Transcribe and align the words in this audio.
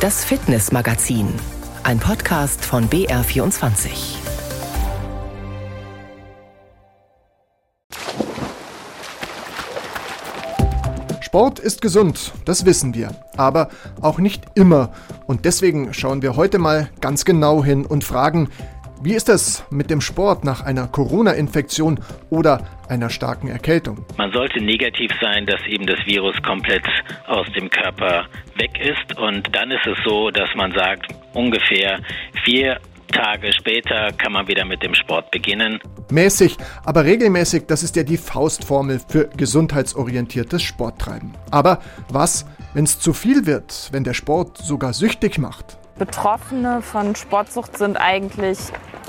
Das 0.00 0.24
Fitnessmagazin, 0.24 1.28
ein 1.82 1.98
Podcast 1.98 2.64
von 2.64 2.88
BR24. 2.88 4.16
Sport 11.20 11.58
ist 11.58 11.82
gesund, 11.82 12.32
das 12.46 12.64
wissen 12.64 12.94
wir, 12.94 13.10
aber 13.36 13.68
auch 14.00 14.18
nicht 14.18 14.46
immer. 14.54 14.90
Und 15.26 15.44
deswegen 15.44 15.92
schauen 15.92 16.22
wir 16.22 16.34
heute 16.34 16.58
mal 16.58 16.88
ganz 17.02 17.26
genau 17.26 17.62
hin 17.62 17.84
und 17.84 18.02
fragen, 18.02 18.48
wie 19.02 19.14
ist 19.14 19.30
es 19.30 19.64
mit 19.70 19.90
dem 19.90 20.02
Sport 20.02 20.44
nach 20.44 20.60
einer 20.60 20.86
Corona-Infektion 20.86 22.00
oder 22.28 22.66
einer 22.88 23.08
starken 23.08 23.48
Erkältung? 23.48 24.04
Man 24.18 24.30
sollte 24.30 24.62
negativ 24.62 25.10
sein, 25.20 25.46
dass 25.46 25.60
eben 25.66 25.86
das 25.86 25.98
Virus 26.04 26.36
komplett 26.42 26.84
aus 27.26 27.46
dem 27.56 27.70
Körper 27.70 28.26
weg 28.56 28.78
ist. 28.78 29.18
Und 29.18 29.48
dann 29.56 29.70
ist 29.70 29.86
es 29.86 29.96
so, 30.04 30.30
dass 30.30 30.48
man 30.54 30.72
sagt, 30.72 31.06
ungefähr 31.32 32.00
vier 32.44 32.78
Tage 33.10 33.52
später 33.52 34.08
kann 34.18 34.32
man 34.32 34.46
wieder 34.48 34.64
mit 34.66 34.82
dem 34.82 34.94
Sport 34.94 35.30
beginnen. 35.30 35.80
Mäßig, 36.10 36.56
aber 36.84 37.04
regelmäßig, 37.04 37.64
das 37.66 37.82
ist 37.82 37.96
ja 37.96 38.02
die 38.02 38.18
Faustformel 38.18 39.00
für 39.08 39.28
gesundheitsorientiertes 39.28 40.62
Sporttreiben. 40.62 41.32
Aber 41.50 41.80
was, 42.10 42.46
wenn 42.74 42.84
es 42.84 43.00
zu 43.00 43.14
viel 43.14 43.46
wird, 43.46 43.88
wenn 43.92 44.04
der 44.04 44.14
Sport 44.14 44.58
sogar 44.58 44.92
süchtig 44.92 45.38
macht? 45.38 45.78
Betroffene 45.98 46.80
von 46.82 47.14
Sportsucht 47.14 47.76
sind 47.76 47.96
eigentlich 47.96 48.58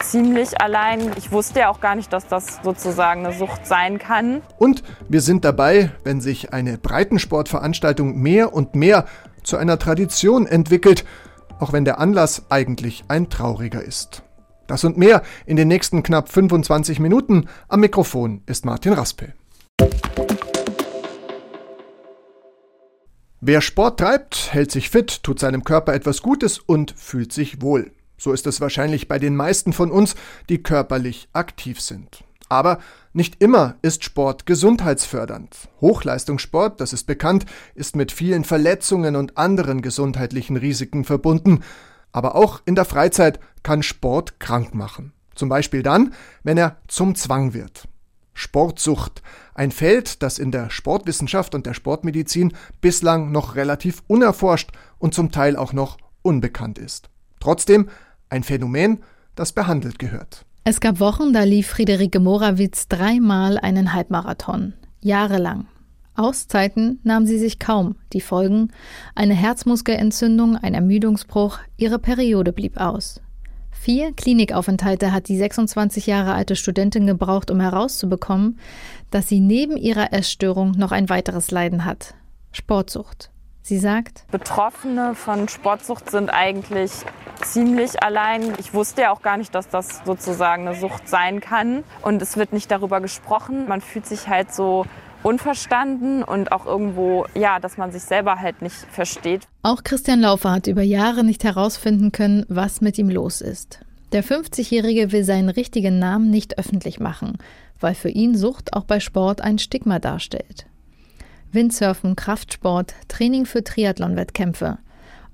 ziemlich 0.03 0.59
allein. 0.61 1.11
Ich 1.17 1.31
wusste 1.31 1.61
ja 1.61 1.69
auch 1.69 1.79
gar 1.79 1.95
nicht, 1.95 2.11
dass 2.13 2.27
das 2.27 2.59
sozusagen 2.63 3.25
eine 3.25 3.37
Sucht 3.37 3.65
sein 3.65 3.99
kann. 3.99 4.41
Und 4.57 4.83
wir 5.09 5.21
sind 5.21 5.45
dabei, 5.45 5.91
wenn 6.03 6.21
sich 6.21 6.53
eine 6.53 6.77
Breitensportveranstaltung 6.77 8.17
mehr 8.19 8.53
und 8.53 8.75
mehr 8.75 9.05
zu 9.43 9.57
einer 9.57 9.79
Tradition 9.79 10.45
entwickelt, 10.45 11.05
auch 11.59 11.73
wenn 11.73 11.85
der 11.85 11.99
Anlass 11.99 12.45
eigentlich 12.49 13.03
ein 13.07 13.29
trauriger 13.29 13.83
ist. 13.83 14.23
Das 14.67 14.83
und 14.83 14.97
mehr 14.97 15.21
in 15.45 15.57
den 15.57 15.67
nächsten 15.67 16.03
knapp 16.03 16.29
25 16.29 16.99
Minuten. 16.99 17.47
Am 17.67 17.81
Mikrofon 17.81 18.41
ist 18.45 18.65
Martin 18.65 18.93
Raspel. 18.93 19.33
Wer 23.41 23.61
Sport 23.61 23.99
treibt, 23.99 24.53
hält 24.53 24.71
sich 24.71 24.89
fit, 24.89 25.23
tut 25.23 25.39
seinem 25.39 25.63
Körper 25.63 25.93
etwas 25.93 26.21
Gutes 26.21 26.59
und 26.59 26.93
fühlt 26.95 27.33
sich 27.33 27.61
wohl. 27.61 27.91
So 28.21 28.33
ist 28.33 28.45
es 28.45 28.61
wahrscheinlich 28.61 29.07
bei 29.07 29.17
den 29.17 29.35
meisten 29.35 29.73
von 29.73 29.89
uns, 29.89 30.13
die 30.47 30.61
körperlich 30.61 31.27
aktiv 31.33 31.81
sind. 31.81 32.23
Aber 32.49 32.77
nicht 33.13 33.41
immer 33.41 33.77
ist 33.81 34.03
Sport 34.03 34.45
gesundheitsfördernd. 34.45 35.69
Hochleistungssport, 35.81 36.79
das 36.79 36.93
ist 36.93 37.07
bekannt, 37.07 37.47
ist 37.73 37.95
mit 37.95 38.11
vielen 38.11 38.43
Verletzungen 38.43 39.15
und 39.15 39.39
anderen 39.39 39.81
gesundheitlichen 39.81 40.55
Risiken 40.55 41.03
verbunden. 41.03 41.63
Aber 42.11 42.35
auch 42.35 42.61
in 42.65 42.75
der 42.75 42.85
Freizeit 42.85 43.39
kann 43.63 43.81
Sport 43.81 44.39
krank 44.39 44.75
machen. 44.75 45.13
Zum 45.33 45.49
Beispiel 45.49 45.81
dann, 45.81 46.13
wenn 46.43 46.59
er 46.59 46.77
zum 46.87 47.15
Zwang 47.15 47.55
wird. 47.55 47.87
Sportsucht, 48.35 49.23
ein 49.55 49.71
Feld, 49.71 50.21
das 50.21 50.37
in 50.37 50.51
der 50.51 50.69
Sportwissenschaft 50.69 51.55
und 51.55 51.65
der 51.65 51.73
Sportmedizin 51.73 52.53
bislang 52.81 53.31
noch 53.31 53.55
relativ 53.55 54.03
unerforscht 54.05 54.69
und 54.99 55.15
zum 55.15 55.31
Teil 55.31 55.55
auch 55.55 55.73
noch 55.73 55.97
unbekannt 56.21 56.77
ist. 56.77 57.09
Trotzdem 57.41 57.89
ein 58.31 58.43
Phänomen, 58.43 58.99
das 59.35 59.51
behandelt 59.51 59.99
gehört. 59.99 60.45
Es 60.63 60.79
gab 60.79 60.99
Wochen, 60.99 61.33
da 61.33 61.43
lief 61.43 61.67
Friederike 61.67 62.19
Morawitz 62.19 62.87
dreimal 62.87 63.57
einen 63.57 63.93
Halbmarathon. 63.93 64.73
Jahrelang. 65.01 65.65
Auszeiten 66.15 66.99
nahm 67.03 67.25
sie 67.25 67.39
sich 67.39 67.57
kaum. 67.57 67.95
Die 68.13 68.21
Folgen? 68.21 68.71
Eine 69.15 69.33
Herzmuskelentzündung, 69.33 70.55
ein 70.55 70.73
Ermüdungsbruch, 70.73 71.59
ihre 71.77 71.99
Periode 71.99 72.53
blieb 72.53 72.77
aus. 72.77 73.21
Vier 73.71 74.13
Klinikaufenthalte 74.13 75.11
hat 75.11 75.27
die 75.27 75.37
26 75.37 76.05
Jahre 76.05 76.33
alte 76.33 76.55
Studentin 76.55 77.07
gebraucht, 77.07 77.49
um 77.49 77.59
herauszubekommen, 77.59 78.59
dass 79.09 79.27
sie 79.27 79.39
neben 79.39 79.75
ihrer 79.77 80.13
Essstörung 80.13 80.73
noch 80.73 80.91
ein 80.91 81.09
weiteres 81.09 81.49
Leiden 81.49 81.85
hat. 81.85 82.13
Sportsucht. 82.51 83.31
Sie 83.63 83.77
sagt, 83.77 84.25
Betroffene 84.31 85.15
von 85.15 85.47
Sportsucht 85.47 86.09
sind 86.09 86.29
eigentlich 86.29 86.91
ziemlich 87.43 88.01
allein. 88.03 88.53
Ich 88.59 88.73
wusste 88.73 89.01
ja 89.01 89.11
auch 89.11 89.21
gar 89.21 89.37
nicht, 89.37 89.53
dass 89.53 89.69
das 89.69 90.01
sozusagen 90.05 90.67
eine 90.67 90.79
Sucht 90.79 91.07
sein 91.07 91.39
kann. 91.39 91.83
Und 92.01 92.21
es 92.21 92.37
wird 92.37 92.53
nicht 92.53 92.71
darüber 92.71 93.01
gesprochen. 93.01 93.67
Man 93.67 93.81
fühlt 93.81 94.05
sich 94.05 94.27
halt 94.27 94.53
so 94.53 94.85
unverstanden 95.23 96.23
und 96.23 96.51
auch 96.51 96.65
irgendwo, 96.65 97.25
ja, 97.35 97.59
dass 97.59 97.77
man 97.77 97.91
sich 97.91 98.01
selber 98.03 98.39
halt 98.39 98.61
nicht 98.61 98.75
versteht. 98.91 99.47
Auch 99.61 99.83
Christian 99.83 100.21
Laufer 100.21 100.51
hat 100.51 100.67
über 100.67 100.81
Jahre 100.81 101.23
nicht 101.23 101.43
herausfinden 101.43 102.11
können, 102.11 102.45
was 102.49 102.81
mit 102.81 102.97
ihm 102.97 103.09
los 103.09 103.41
ist. 103.41 103.81
Der 104.11 104.23
50-Jährige 104.23 105.11
will 105.11 105.23
seinen 105.23 105.49
richtigen 105.49 105.99
Namen 105.99 106.31
nicht 106.31 106.57
öffentlich 106.57 106.99
machen, 106.99 107.37
weil 107.79 107.95
für 107.95 108.09
ihn 108.09 108.35
Sucht 108.35 108.73
auch 108.73 108.83
bei 108.83 108.99
Sport 108.99 109.41
ein 109.41 109.57
Stigma 109.57 109.99
darstellt. 109.99 110.65
Windsurfen, 111.53 112.15
Kraftsport, 112.15 112.93
Training 113.07 113.45
für 113.45 113.63
Triathlon-Wettkämpfe. 113.63 114.77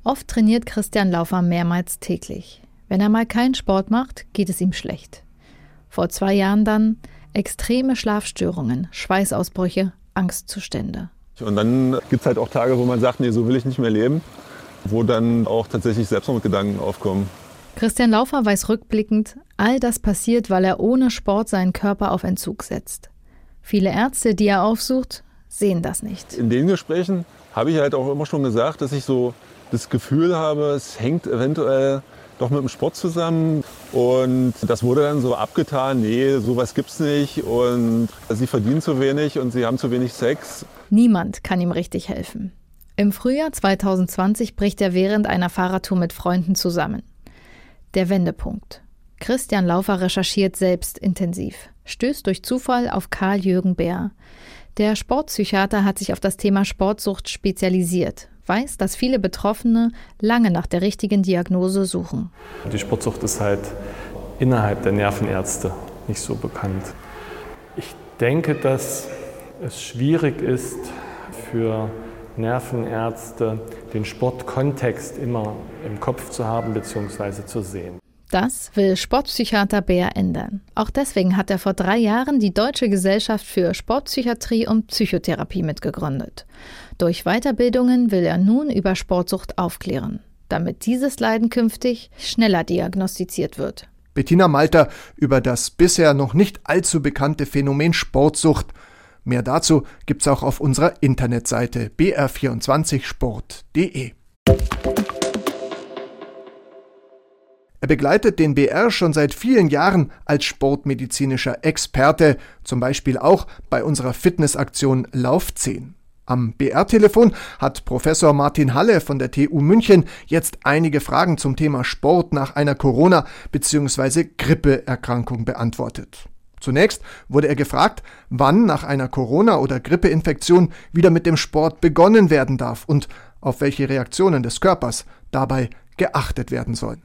Oft 0.04 0.28
trainiert 0.28 0.66
Christian 0.66 1.12
Laufer 1.12 1.42
mehrmals 1.42 2.00
täglich. 2.00 2.62
Wenn 2.88 3.02
er 3.02 3.10
mal 3.10 3.26
keinen 3.26 3.56
Sport 3.56 3.92
macht, 3.92 4.26
geht 4.34 4.50
es 4.50 4.62
ihm 4.62 4.74
schlecht. 4.74 5.24
Vor 5.90 6.10
zwei 6.10 6.34
Jahren 6.34 6.66
dann 6.66 6.98
Extreme 7.34 7.96
Schlafstörungen, 7.96 8.88
Schweißausbrüche, 8.90 9.94
Angstzustände. 10.16 11.10
Und 11.40 11.56
dann 11.56 12.00
gibt 12.10 12.22
es 12.22 12.26
halt 12.26 12.40
auch 12.40 12.50
Tage, 12.50 12.80
wo 12.80 12.86
man 12.86 13.00
sagt, 13.00 13.20
nee, 13.20 13.30
so 13.30 13.48
will 13.48 13.56
ich 13.56 13.64
nicht 13.64 13.78
mehr 13.78 13.92
leben, 13.92 14.22
wo 14.86 15.04
dann 15.04 15.46
auch 15.46 15.68
tatsächlich 15.68 16.08
Selbstmordgedanken 16.08 16.80
aufkommen. 16.80 17.30
Christian 17.76 18.10
Laufer 18.10 18.44
weiß 18.44 18.70
rückblickend, 18.70 19.38
all 19.56 19.80
das 19.80 20.00
passiert, 20.00 20.50
weil 20.50 20.66
er 20.66 20.80
ohne 20.80 21.12
Sport 21.12 21.50
seinen 21.50 21.74
Körper 21.74 22.12
auf 22.12 22.24
Entzug 22.24 22.64
setzt. 22.64 23.12
Viele 23.62 23.92
Ärzte, 23.92 24.34
die 24.34 24.48
er 24.48 24.64
aufsucht, 24.64 25.24
sehen 25.48 25.82
das 25.82 26.04
nicht. 26.04 26.34
In 26.34 26.50
den 26.50 26.68
Gesprächen 26.68 27.26
habe 27.54 27.72
ich 27.72 27.78
halt 27.78 27.96
auch 27.96 28.12
immer 28.12 28.26
schon 28.26 28.44
gesagt, 28.44 28.82
dass 28.82 28.92
ich 28.92 29.04
so 29.04 29.34
das 29.72 29.90
Gefühl 29.90 30.36
habe, 30.36 30.72
es 30.72 31.00
hängt 31.00 31.28
eventuell 31.28 32.02
doch 32.40 32.50
mit 32.50 32.60
dem 32.60 32.70
Sport 32.70 32.96
zusammen. 32.96 33.64
Und 33.92 34.54
das 34.62 34.84
wurde 34.84 35.02
dann 35.02 35.22
so 35.22 35.36
abgetan, 35.36 36.02
nee, 36.02 36.38
sowas 36.38 36.74
gibt's 36.74 37.00
nicht 37.00 37.44
und 37.44 38.10
sie 38.30 38.48
verdienen 38.48 38.82
zu 38.82 39.00
wenig 39.00 39.40
und 39.40 39.52
sie 39.52 39.66
haben 39.66 39.78
zu 39.78 39.92
wenig 39.92 40.14
Sex. 40.14 40.66
Niemand 40.90 41.44
kann 41.44 41.62
ihm 41.62 41.72
richtig 41.72 42.10
helfen. 42.10 42.54
Im 42.96 43.12
Frühjahr 43.12 43.52
2020 43.52 44.56
bricht 44.56 44.82
er 44.82 44.94
während 44.94 45.28
einer 45.28 45.50
Fahrradtour 45.50 45.98
mit 45.98 46.14
Freunden 46.14 46.56
zusammen. 46.56 47.04
Der 47.94 48.10
Wendepunkt. 48.10 48.82
Christian 49.20 49.66
Laufer 49.66 50.00
recherchiert 50.02 50.56
selbst 50.56 50.98
intensiv, 50.98 51.56
stößt 51.86 52.26
durch 52.28 52.44
Zufall 52.44 52.90
auf 52.90 53.10
Karl-Jürgen 53.10 53.76
Bär. 53.76 54.12
Der 54.78 54.96
Sportpsychiater 54.96 55.84
hat 55.84 55.98
sich 55.98 56.14
auf 56.14 56.20
das 56.20 56.38
Thema 56.38 56.64
Sportsucht 56.64 57.30
spezialisiert, 57.30 58.28
weiß, 58.46 58.78
dass 58.78 58.96
viele 58.96 59.18
Betroffene 59.18 59.92
lange 60.22 60.52
nach 60.52 60.68
der 60.68 60.84
richtigen 60.84 61.24
Diagnose 61.24 61.86
suchen. 61.86 62.30
Die 62.72 62.78
Sportsucht 62.78 63.24
ist 63.24 63.42
halt 63.42 63.62
innerhalb 64.38 64.84
der 64.84 64.92
Nervenärzte 64.92 65.74
nicht 66.08 66.22
so 66.22 66.36
bekannt. 66.36 66.84
Ich 67.76 67.96
denke, 68.20 68.54
dass 68.54 69.08
es 69.64 69.82
schwierig 69.82 70.44
ist 70.44 70.78
für 71.50 71.90
Nervenärzte, 72.36 73.60
den 73.96 74.06
Sportkontext 74.06 75.18
immer 75.18 75.56
im 75.88 76.00
Kopf 76.00 76.30
zu 76.30 76.46
haben 76.46 76.76
bzw. 76.76 77.48
zu 77.48 77.64
sehen. 77.64 77.98
Das 78.30 78.72
will 78.76 78.98
Sportpsychiater 78.98 79.82
Bär 79.82 80.18
ändern. 80.18 80.60
Auch 80.76 80.90
deswegen 80.90 81.38
hat 81.38 81.50
er 81.50 81.60
vor 81.60 81.74
drei 81.74 81.96
Jahren 81.98 82.40
die 82.40 82.54
Deutsche 82.54 82.90
Gesellschaft 82.90 83.46
für 83.46 83.74
Sportpsychiatrie 83.74 84.68
und 84.68 84.88
Psychotherapie 84.88 85.64
mitgegründet. 85.64 86.46
Durch 86.98 87.24
Weiterbildungen 87.24 88.12
will 88.12 88.26
er 88.26 88.38
nun 88.38 88.70
über 88.70 88.96
Sportsucht 88.96 89.58
aufklären, 89.58 90.20
damit 90.50 90.86
dieses 90.86 91.22
Leiden 91.22 91.50
künftig 91.50 92.12
schneller 92.18 92.66
diagnostiziert 92.66 93.58
wird. 93.58 93.88
Bettina 94.14 94.50
Malter 94.50 94.90
über 95.16 95.40
das 95.40 95.70
bisher 95.70 96.14
noch 96.14 96.34
nicht 96.34 96.60
allzu 96.64 97.02
bekannte 97.02 97.46
Phänomen 97.46 97.94
Sportsucht. 97.94 98.68
Mehr 99.24 99.44
dazu 99.44 99.84
gibt's 100.06 100.28
auch 100.28 100.44
auf 100.44 100.60
unserer 100.60 101.02
Internetseite 101.02 101.92
br24sport.de. 101.98 104.12
Er 107.80 107.88
begleitet 107.88 108.40
den 108.40 108.56
BR 108.56 108.90
schon 108.90 109.14
seit 109.14 109.36
vielen 109.36 109.68
Jahren 109.68 110.12
als 110.26 110.46
sportmedizinischer 110.46 111.64
Experte, 111.64 112.38
zum 112.64 112.80
Beispiel 112.80 113.20
auch 113.20 113.46
bei 113.70 113.84
unserer 113.84 114.14
Fitnessaktion 114.14 115.08
Lauf 115.12 115.54
10. 115.54 115.94
Am 116.26 116.54
BR-Telefon 116.54 117.34
hat 117.60 117.86
Professor 117.86 118.34
Martin 118.34 118.74
Halle 118.74 119.00
von 119.00 119.20
der 119.20 119.32
TU 119.32 119.62
München 119.62 120.06
jetzt 120.26 120.58
einige 120.64 121.00
Fragen 121.00 121.38
zum 121.38 121.56
Thema 121.56 121.84
Sport 121.84 122.34
nach 122.34 122.56
einer 122.56 122.76
Corona- 122.76 123.26
bzw. 123.52 124.26
Grippeerkrankung 124.38 125.46
beantwortet. 125.46 126.28
Zunächst 126.60 127.02
wurde 127.30 127.48
er 127.48 127.56
gefragt, 127.56 128.02
wann 128.30 128.66
nach 128.66 128.84
einer 128.84 129.08
Corona- 129.08 129.58
oder 129.58 129.80
Grippeinfektion 129.80 130.74
wieder 130.92 131.12
mit 131.12 131.26
dem 131.28 131.38
Sport 131.38 131.80
begonnen 131.80 132.30
werden 132.30 132.58
darf 132.58 132.86
und 132.86 133.08
auf 133.40 133.62
welche 133.62 133.88
Reaktionen 133.88 134.42
des 134.42 134.60
Körpers 134.60 135.06
dabei 135.32 135.70
geachtet 135.96 136.52
werden 136.52 136.74
soll. 136.76 136.98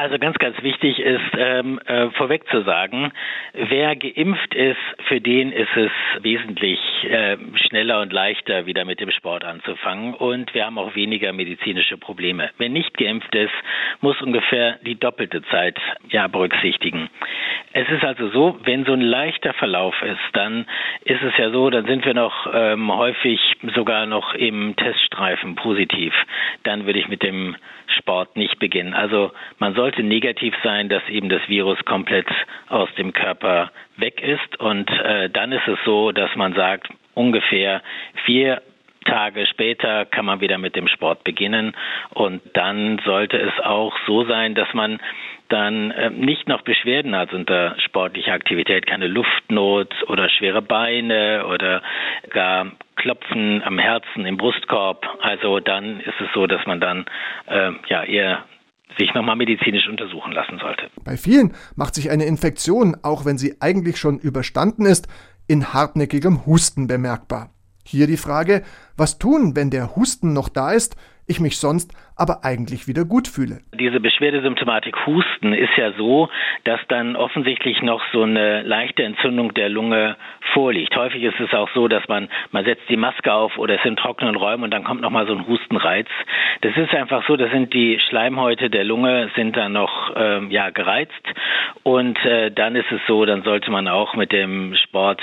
Also 0.00 0.18
ganz, 0.18 0.38
ganz 0.38 0.56
wichtig 0.62 0.98
ist 0.98 1.20
ähm, 1.36 1.78
äh, 1.84 2.08
vorweg 2.12 2.48
zu 2.48 2.62
sagen, 2.62 3.12
wer 3.52 3.94
geimpft 3.96 4.54
ist, 4.54 4.78
für 5.08 5.20
den 5.20 5.52
ist 5.52 5.76
es 5.76 5.90
wesentlich 6.22 6.80
äh, 7.04 7.36
schneller 7.66 8.00
und 8.00 8.10
leichter, 8.10 8.64
wieder 8.64 8.86
mit 8.86 9.00
dem 9.00 9.10
Sport 9.10 9.44
anzufangen 9.44 10.14
und 10.14 10.54
wir 10.54 10.64
haben 10.64 10.78
auch 10.78 10.94
weniger 10.94 11.34
medizinische 11.34 11.98
Probleme. 11.98 12.48
Wer 12.56 12.70
nicht 12.70 12.96
geimpft 12.96 13.34
ist, 13.34 13.52
muss 14.00 14.18
ungefähr 14.22 14.78
die 14.86 14.98
doppelte 14.98 15.42
Zeit 15.50 15.78
ja 16.08 16.28
berücksichtigen. 16.28 17.10
Es 17.74 17.86
ist 17.90 18.02
also 18.02 18.30
so, 18.30 18.58
wenn 18.64 18.86
so 18.86 18.94
ein 18.94 19.02
leichter 19.02 19.52
Verlauf 19.52 20.00
ist, 20.00 20.18
dann 20.32 20.64
ist 21.04 21.22
es 21.22 21.36
ja 21.36 21.50
so, 21.50 21.68
dann 21.68 21.84
sind 21.84 22.06
wir 22.06 22.14
noch 22.14 22.48
ähm, 22.54 22.90
häufig 22.90 23.38
sogar 23.74 24.06
noch 24.06 24.32
im 24.32 24.74
Teststreifen 24.76 25.56
positiv. 25.56 26.14
Dann 26.62 26.86
würde 26.86 26.98
ich 26.98 27.08
mit 27.08 27.22
dem 27.22 27.54
Sport 27.92 28.36
nicht 28.36 28.58
beginnen. 28.58 28.94
Also 28.94 29.32
man 29.58 29.74
sollte 29.74 30.02
negativ 30.02 30.54
sein, 30.62 30.88
dass 30.88 31.06
eben 31.08 31.28
das 31.28 31.42
Virus 31.48 31.78
komplett 31.84 32.26
aus 32.68 32.88
dem 32.96 33.12
Körper 33.12 33.70
weg 33.96 34.20
ist. 34.20 34.58
Und 34.60 34.90
äh, 34.90 35.30
dann 35.30 35.52
ist 35.52 35.66
es 35.66 35.78
so, 35.84 36.12
dass 36.12 36.34
man 36.36 36.54
sagt, 36.54 36.88
ungefähr 37.14 37.82
vier 38.24 38.62
Tage 39.04 39.46
später 39.46 40.04
kann 40.04 40.26
man 40.26 40.40
wieder 40.40 40.58
mit 40.58 40.76
dem 40.76 40.86
Sport 40.88 41.24
beginnen. 41.24 41.74
Und 42.10 42.42
dann 42.54 43.00
sollte 43.04 43.38
es 43.38 43.58
auch 43.64 43.96
so 44.06 44.24
sein, 44.24 44.54
dass 44.54 44.72
man 44.74 45.00
dann 45.50 45.90
äh, 45.90 46.10
nicht 46.10 46.48
noch 46.48 46.62
Beschwerden 46.62 47.14
hat 47.14 47.32
unter 47.32 47.76
sportlicher 47.80 48.32
Aktivität, 48.32 48.86
keine 48.86 49.06
Luftnot 49.06 49.92
oder 50.08 50.28
schwere 50.30 50.62
Beine 50.62 51.46
oder 51.46 51.82
gar 52.30 52.72
Klopfen 52.96 53.62
am 53.62 53.78
Herzen, 53.78 54.26
im 54.26 54.36
Brustkorb. 54.36 55.06
Also 55.20 55.60
dann 55.60 56.00
ist 56.00 56.20
es 56.20 56.28
so, 56.34 56.46
dass 56.46 56.64
man 56.66 56.80
dann 56.80 57.06
äh, 57.46 57.72
ja 57.88 58.04
eher 58.04 58.44
sich 58.98 59.14
nochmal 59.14 59.36
medizinisch 59.36 59.88
untersuchen 59.88 60.32
lassen 60.32 60.58
sollte. 60.58 60.90
Bei 61.04 61.16
vielen 61.16 61.54
macht 61.76 61.94
sich 61.94 62.10
eine 62.10 62.24
Infektion, 62.24 62.96
auch 63.02 63.24
wenn 63.24 63.38
sie 63.38 63.56
eigentlich 63.60 63.98
schon 63.98 64.18
überstanden 64.18 64.86
ist, 64.86 65.08
in 65.46 65.72
hartnäckigem 65.72 66.46
Husten 66.46 66.86
bemerkbar. 66.86 67.50
Hier 67.84 68.06
die 68.06 68.16
Frage, 68.16 68.62
was 68.96 69.18
tun, 69.18 69.56
wenn 69.56 69.70
der 69.70 69.96
Husten 69.96 70.32
noch 70.32 70.48
da 70.48 70.72
ist, 70.72 70.96
ich 71.26 71.40
mich 71.40 71.58
sonst 71.58 71.92
aber 72.16 72.44
eigentlich 72.44 72.86
wieder 72.86 73.04
gut 73.04 73.28
fühle. 73.28 73.60
Diese 73.74 74.00
Beschwerdesymptomatik 74.00 75.06
Husten 75.06 75.52
ist 75.52 75.76
ja 75.76 75.92
so, 75.92 76.28
dass 76.64 76.80
dann 76.88 77.16
offensichtlich 77.16 77.82
noch 77.82 78.02
so 78.12 78.22
eine 78.22 78.62
leichte 78.62 79.02
Entzündung 79.02 79.54
der 79.54 79.68
Lunge 79.68 80.16
vorliegt. 80.52 80.94
Häufig 80.96 81.22
ist 81.22 81.40
es 81.40 81.52
auch 81.54 81.68
so, 81.74 81.88
dass 81.88 82.06
man 82.08 82.28
man 82.50 82.64
setzt 82.64 82.88
die 82.88 82.96
Maske 82.96 83.32
auf 83.32 83.56
oder 83.58 83.76
ist 83.76 83.84
in 83.84 83.96
trockenen 83.96 84.36
Räumen 84.36 84.64
und 84.64 84.70
dann 84.70 84.84
kommt 84.84 85.00
noch 85.00 85.10
mal 85.10 85.26
so 85.26 85.34
ein 85.34 85.46
Hustenreiz. 85.46 86.08
Das 86.62 86.76
ist 86.76 86.94
einfach 86.94 87.26
so, 87.26 87.36
das 87.36 87.50
sind 87.50 87.72
die 87.72 87.98
Schleimhäute 88.08 88.70
der 88.70 88.84
Lunge 88.84 89.30
sind 89.36 89.56
dann 89.56 89.72
noch 89.72 90.12
ähm, 90.16 90.50
ja 90.50 90.70
gereizt 90.70 91.12
und 91.82 92.18
äh, 92.24 92.50
dann 92.50 92.76
ist 92.76 92.90
es 92.90 93.00
so, 93.06 93.24
dann 93.24 93.42
sollte 93.42 93.70
man 93.70 93.88
auch 93.88 94.14
mit 94.14 94.32
dem 94.32 94.74
Sport, 94.74 95.20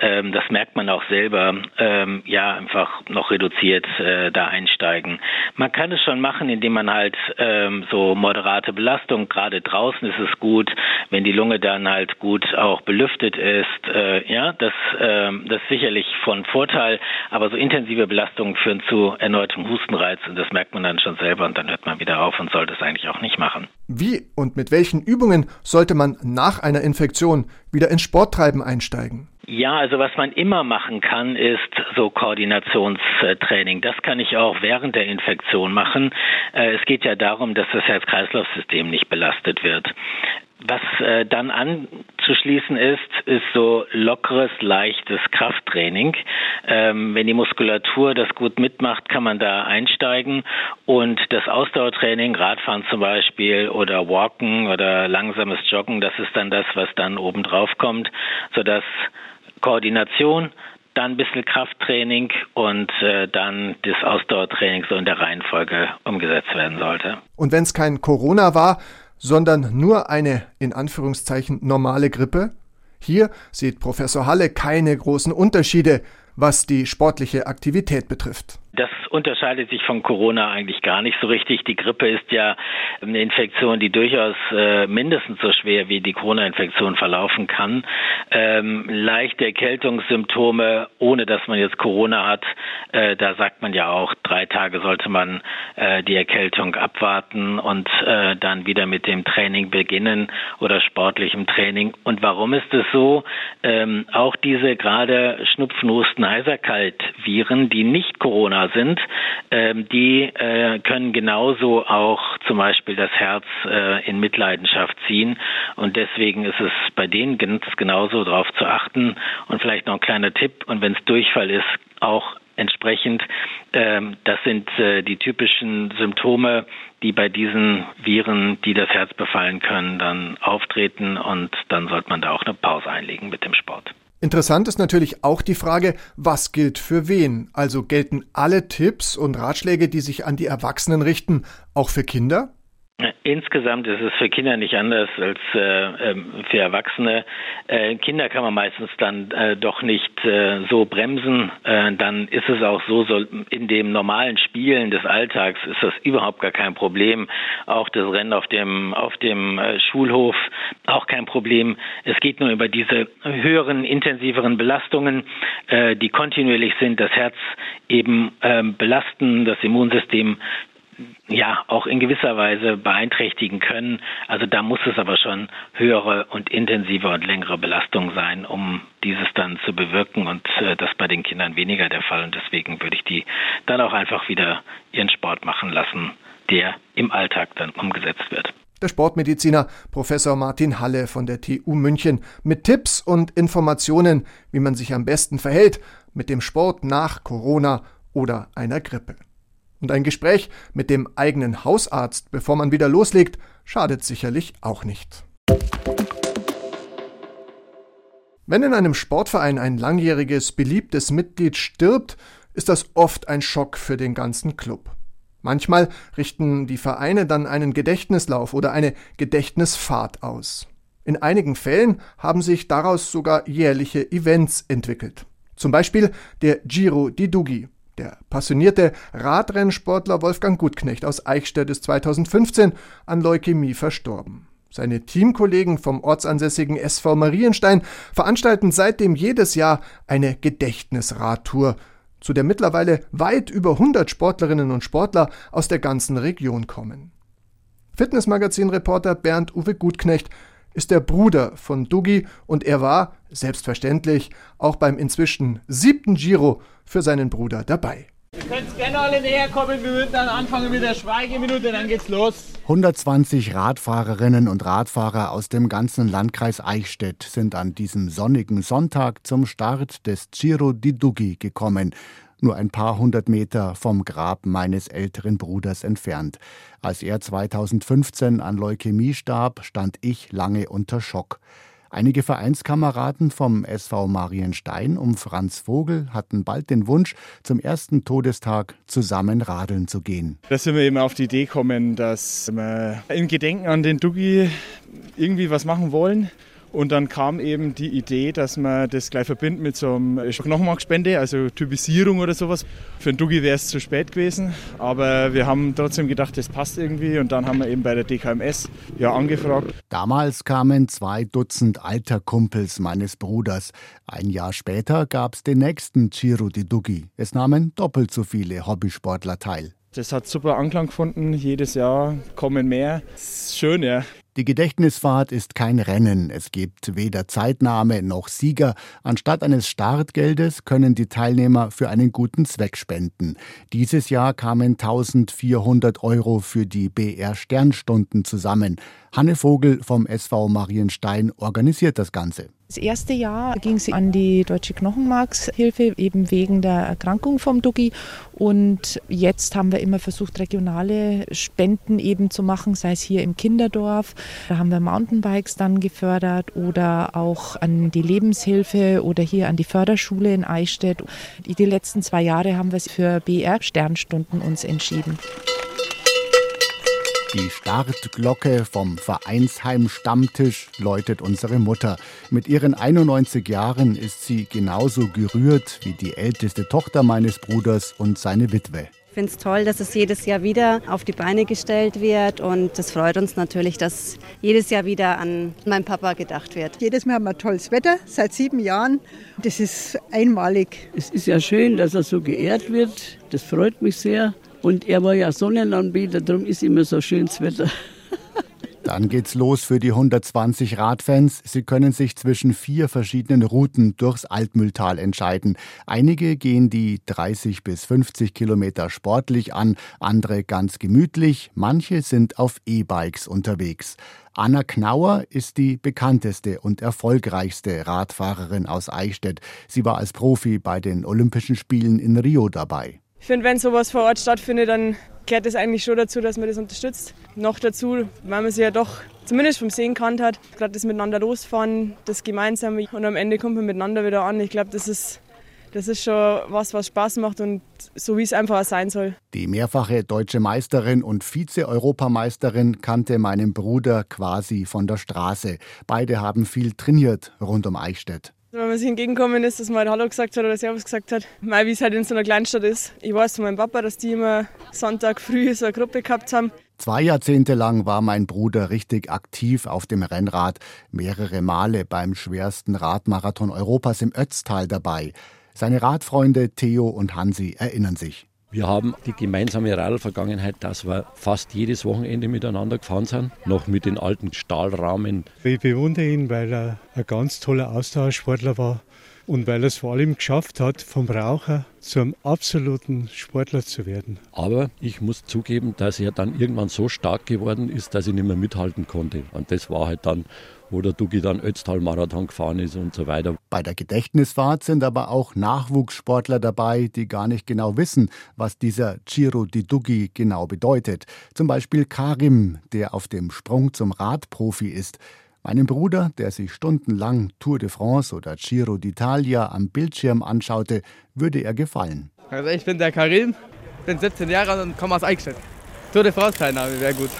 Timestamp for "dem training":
99.06-99.68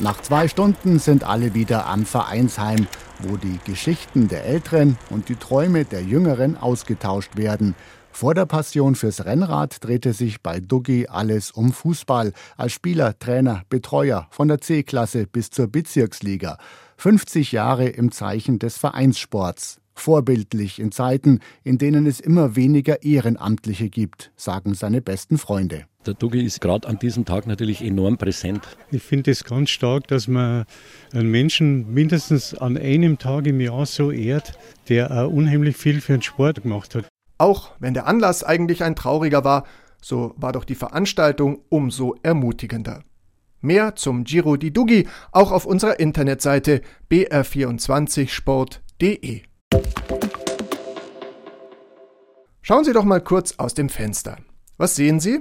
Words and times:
Nach 0.00 0.20
zwei 0.20 0.48
Stunden 0.48 0.98
sind 0.98 1.24
alle 1.24 1.54
wieder 1.54 1.86
am 1.86 2.04
Vereinsheim, 2.06 2.86
wo 3.20 3.36
die 3.36 3.58
Geschichten 3.64 4.28
der 4.28 4.44
Älteren 4.44 4.98
und 5.10 5.28
die 5.28 5.36
Träume 5.36 5.84
der 5.84 6.02
Jüngeren 6.02 6.56
ausgetauscht 6.56 7.36
werden. 7.36 7.74
Vor 8.10 8.34
der 8.34 8.46
Passion 8.46 8.94
fürs 8.94 9.24
Rennrad 9.24 9.82
drehte 9.82 10.12
sich 10.12 10.42
bei 10.42 10.60
Duggi 10.60 11.06
alles 11.08 11.50
um 11.50 11.72
Fußball. 11.72 12.32
Als 12.56 12.72
Spieler, 12.72 13.18
Trainer, 13.18 13.62
Betreuer 13.70 14.28
von 14.30 14.48
der 14.48 14.60
C-Klasse 14.60 15.26
bis 15.26 15.50
zur 15.50 15.68
Bezirksliga. 15.68 16.58
50 16.98 17.52
Jahre 17.52 17.88
im 17.88 18.12
Zeichen 18.12 18.58
des 18.58 18.76
Vereinssports. 18.76 19.81
Vorbildlich 19.94 20.78
in 20.78 20.92
Zeiten, 20.92 21.40
in 21.64 21.78
denen 21.78 22.06
es 22.06 22.20
immer 22.20 22.56
weniger 22.56 23.02
Ehrenamtliche 23.02 23.90
gibt, 23.90 24.32
sagen 24.36 24.74
seine 24.74 25.02
besten 25.02 25.38
Freunde. 25.38 25.86
Der 26.06 26.14
Duggi 26.14 26.42
ist 26.42 26.60
gerade 26.60 26.88
an 26.88 26.98
diesem 26.98 27.24
Tag 27.24 27.46
natürlich 27.46 27.80
enorm 27.82 28.18
präsent. 28.18 28.66
Ich 28.90 29.04
finde 29.04 29.30
es 29.30 29.44
ganz 29.44 29.70
stark, 29.70 30.08
dass 30.08 30.26
man 30.26 30.64
einen 31.12 31.30
Menschen 31.30 31.94
mindestens 31.94 32.54
an 32.54 32.76
einem 32.76 33.18
Tag 33.18 33.46
im 33.46 33.60
Jahr 33.60 33.86
so 33.86 34.10
ehrt, 34.10 34.58
der 34.88 35.12
auch 35.12 35.30
unheimlich 35.30 35.76
viel 35.76 36.00
für 36.00 36.14
den 36.14 36.22
Sport 36.22 36.62
gemacht 36.62 36.96
hat. 36.96 37.06
Auch 37.38 37.70
wenn 37.78 37.94
der 37.94 38.08
Anlass 38.08 38.42
eigentlich 38.42 38.82
ein 38.82 38.96
trauriger 38.96 39.44
war, 39.44 39.64
so 40.00 40.34
war 40.36 40.50
doch 40.52 40.64
die 40.64 40.74
Veranstaltung 40.74 41.60
umso 41.68 42.16
ermutigender. 42.22 43.04
Mehr 43.60 43.94
zum 43.94 44.24
Giro 44.24 44.56
di 44.56 44.72
Duggi 44.72 45.06
auch 45.30 45.52
auf 45.52 45.66
unserer 45.66 46.00
Internetseite 46.00 46.80
br24sport.de. 47.10 49.42
Schauen 52.62 52.84
Sie 52.84 52.92
doch 52.92 53.04
mal 53.04 53.20
kurz 53.20 53.54
aus 53.58 53.74
dem 53.74 53.88
Fenster. 53.88 54.36
Was 54.76 54.94
sehen 54.94 55.20
Sie? 55.20 55.40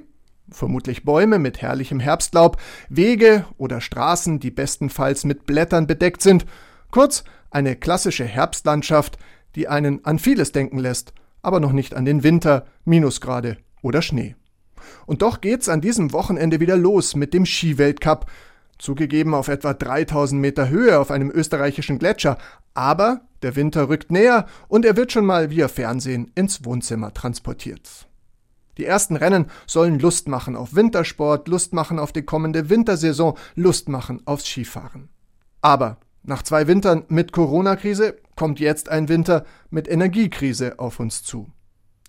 Vermutlich 0.50 1.06
Bäume 1.06 1.40
mit 1.40 1.62
herrlichem 1.62 2.00
Herbstlaub, 2.00 2.58
Wege 2.90 3.46
oder 3.58 3.80
Straßen, 3.80 4.40
die 4.40 4.52
bestenfalls 4.52 5.24
mit 5.24 5.46
Blättern 5.46 5.88
bedeckt 5.88 6.22
sind. 6.22 6.46
Kurz 6.92 7.24
eine 7.50 7.76
klassische 7.76 8.26
Herbstlandschaft, 8.26 9.18
die 9.56 9.68
einen 9.68 10.04
an 10.06 10.20
vieles 10.20 10.52
denken 10.52 10.80
lässt 10.80 11.14
aber 11.42 11.60
noch 11.60 11.72
nicht 11.72 11.96
an 11.96 12.06
den 12.06 12.24
Winter, 12.24 12.66
Minusgrade 12.86 13.58
oder 13.82 14.02
Schnee. 14.02 14.36
Und 15.06 15.22
doch 15.22 15.42
geht's 15.42 15.70
an 15.70 15.82
diesem 15.82 16.12
Wochenende 16.12 16.60
wieder 16.60 16.78
los 16.78 17.16
mit 17.16 17.34
dem 17.34 17.46
Skiweltcup. 17.46 18.26
Zugegeben 18.82 19.36
auf 19.36 19.48
etwa 19.48 19.76
3000 19.76 20.42
Meter 20.42 20.70
Höhe 20.70 21.00
auf 21.00 21.12
einem 21.12 21.30
österreichischen 21.30 22.00
Gletscher, 22.00 22.40
aber 22.74 23.22
der 23.44 23.56
Winter 23.56 23.90
rückt 23.90 24.12
näher 24.12 24.48
und 24.68 24.86
er 24.86 24.98
wird 24.98 25.12
schon 25.12 25.26
mal 25.26 25.52
via 25.52 25.68
Fernsehen 25.68 26.32
ins 26.34 26.66
Wohnzimmer 26.66 27.14
transportiert. 27.14 28.08
Die 28.80 28.86
ersten 28.86 29.18
Rennen 29.18 29.46
sollen 29.68 30.00
Lust 30.00 30.28
machen 30.28 30.56
auf 30.56 30.74
Wintersport, 30.74 31.48
Lust 31.48 31.74
machen 31.74 32.00
auf 32.00 32.12
die 32.12 32.24
kommende 32.24 32.72
Wintersaison, 32.72 33.38
Lust 33.54 33.88
machen 33.88 34.26
aufs 34.26 34.48
Skifahren. 34.48 35.10
Aber 35.62 35.98
nach 36.24 36.42
zwei 36.42 36.66
Wintern 36.66 37.06
mit 37.08 37.34
Corona-Krise 37.34 38.16
kommt 38.36 38.60
jetzt 38.60 38.90
ein 38.90 39.10
Winter 39.10 39.46
mit 39.70 39.88
Energiekrise 39.88 40.80
auf 40.80 41.00
uns 41.00 41.22
zu. 41.22 41.52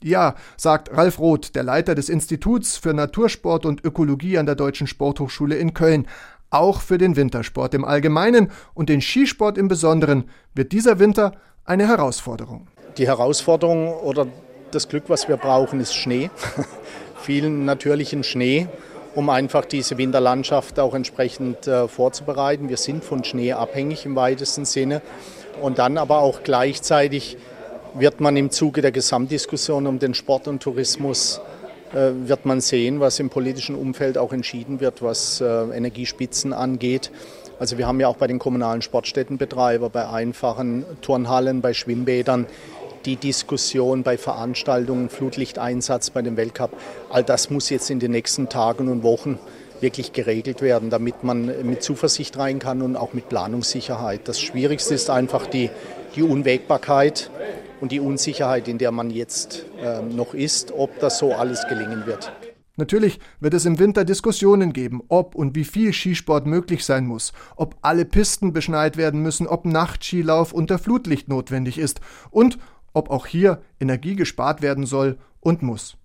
Ja, 0.02 0.34
sagt 0.56 0.90
Ralf 0.96 1.18
Roth, 1.20 1.54
der 1.54 1.62
Leiter 1.62 1.94
des 1.94 2.08
Instituts 2.08 2.76
für 2.76 2.92
Natursport 2.92 3.64
und 3.64 3.84
Ökologie 3.84 4.36
an 4.36 4.46
der 4.46 4.56
Deutschen 4.56 4.88
Sporthochschule 4.88 5.56
in 5.56 5.74
Köln. 5.74 6.08
Auch 6.52 6.82
für 6.82 6.98
den 6.98 7.16
Wintersport 7.16 7.72
im 7.72 7.82
Allgemeinen 7.84 8.50
und 8.74 8.90
den 8.90 9.00
Skisport 9.00 9.56
im 9.56 9.68
Besonderen 9.68 10.24
wird 10.54 10.72
dieser 10.72 10.98
Winter 10.98 11.32
eine 11.64 11.88
Herausforderung. 11.88 12.68
Die 12.98 13.06
Herausforderung 13.06 13.88
oder 13.94 14.26
das 14.70 14.86
Glück, 14.88 15.04
was 15.08 15.28
wir 15.28 15.38
brauchen, 15.38 15.80
ist 15.80 15.94
Schnee. 15.94 16.30
Vielen 17.22 17.64
natürlichen 17.64 18.22
Schnee 18.22 18.68
um 19.14 19.30
einfach 19.30 19.64
diese 19.64 19.98
Winterlandschaft 19.98 20.78
auch 20.78 20.94
entsprechend 20.94 21.66
äh, 21.66 21.88
vorzubereiten. 21.88 22.68
Wir 22.68 22.76
sind 22.76 23.04
von 23.04 23.24
Schnee 23.24 23.52
abhängig 23.52 24.06
im 24.06 24.16
weitesten 24.16 24.64
Sinne. 24.64 25.02
Und 25.60 25.78
dann 25.78 25.98
aber 25.98 26.18
auch 26.18 26.42
gleichzeitig 26.42 27.36
wird 27.94 28.20
man 28.20 28.36
im 28.36 28.50
Zuge 28.50 28.80
der 28.80 28.92
Gesamtdiskussion 28.92 29.86
um 29.86 29.98
den 29.98 30.14
Sport 30.14 30.48
und 30.48 30.62
Tourismus 30.62 31.40
wird 31.92 32.46
man 32.46 32.60
sehen, 32.60 33.00
was 33.00 33.18
im 33.18 33.30
politischen 33.30 33.74
Umfeld 33.74 34.18
auch 34.18 34.32
entschieden 34.32 34.80
wird, 34.80 35.02
was 35.02 35.40
äh, 35.40 35.44
Energiespitzen 35.44 36.52
angeht. 36.52 37.10
Also 37.58 37.78
wir 37.78 37.86
haben 37.86 38.00
ja 38.00 38.08
auch 38.08 38.16
bei 38.16 38.26
den 38.26 38.38
kommunalen 38.38 38.82
Sportstättenbetreiber, 38.82 39.90
bei 39.90 40.08
einfachen 40.08 40.84
Turnhallen, 41.00 41.60
bei 41.60 41.74
Schwimmbädern 41.74 42.46
die 43.04 43.16
Diskussion 43.16 44.02
bei 44.02 44.16
Veranstaltungen, 44.16 45.08
Flutlichteinsatz 45.08 46.10
bei 46.10 46.22
dem 46.22 46.36
Weltcup, 46.36 46.70
all 47.10 47.24
das 47.24 47.50
muss 47.50 47.70
jetzt 47.70 47.90
in 47.90 47.98
den 47.98 48.12
nächsten 48.12 48.48
Tagen 48.48 48.88
und 48.88 49.02
Wochen 49.02 49.38
wirklich 49.80 50.12
geregelt 50.12 50.62
werden, 50.62 50.90
damit 50.90 51.24
man 51.24 51.66
mit 51.66 51.82
Zuversicht 51.82 52.38
rein 52.38 52.60
kann 52.60 52.82
und 52.82 52.96
auch 52.96 53.12
mit 53.12 53.28
Planungssicherheit. 53.28 54.28
Das 54.28 54.40
Schwierigste 54.40 54.94
ist 54.94 55.10
einfach 55.10 55.46
die, 55.46 55.70
die 56.14 56.22
Unwägbarkeit 56.22 57.30
und 57.82 57.90
die 57.90 58.00
Unsicherheit, 58.00 58.68
in 58.68 58.78
der 58.78 58.92
man 58.92 59.10
jetzt 59.10 59.66
äh, 59.82 60.00
noch 60.02 60.34
ist, 60.34 60.72
ob 60.72 61.00
das 61.00 61.18
so 61.18 61.34
alles 61.34 61.66
gelingen 61.68 62.06
wird. 62.06 62.32
Natürlich 62.76 63.18
wird 63.40 63.54
es 63.54 63.66
im 63.66 63.80
Winter 63.80 64.04
Diskussionen 64.04 64.72
geben, 64.72 65.02
ob 65.08 65.34
und 65.34 65.56
wie 65.56 65.64
viel 65.64 65.92
Skisport 65.92 66.46
möglich 66.46 66.84
sein 66.84 67.06
muss, 67.06 67.32
ob 67.56 67.76
alle 67.82 68.04
Pisten 68.04 68.52
beschneit 68.52 68.96
werden 68.96 69.20
müssen, 69.20 69.48
ob 69.48 69.66
Nachtskilauf 69.66 70.52
unter 70.52 70.78
Flutlicht 70.78 71.28
notwendig 71.28 71.76
ist 71.76 72.00
und 72.30 72.56
ob 72.94 73.10
auch 73.10 73.26
hier 73.26 73.60
Energie 73.80 74.14
gespart 74.14 74.62
werden 74.62 74.86
soll 74.86 75.18
und 75.40 75.62
muss. 75.62 75.96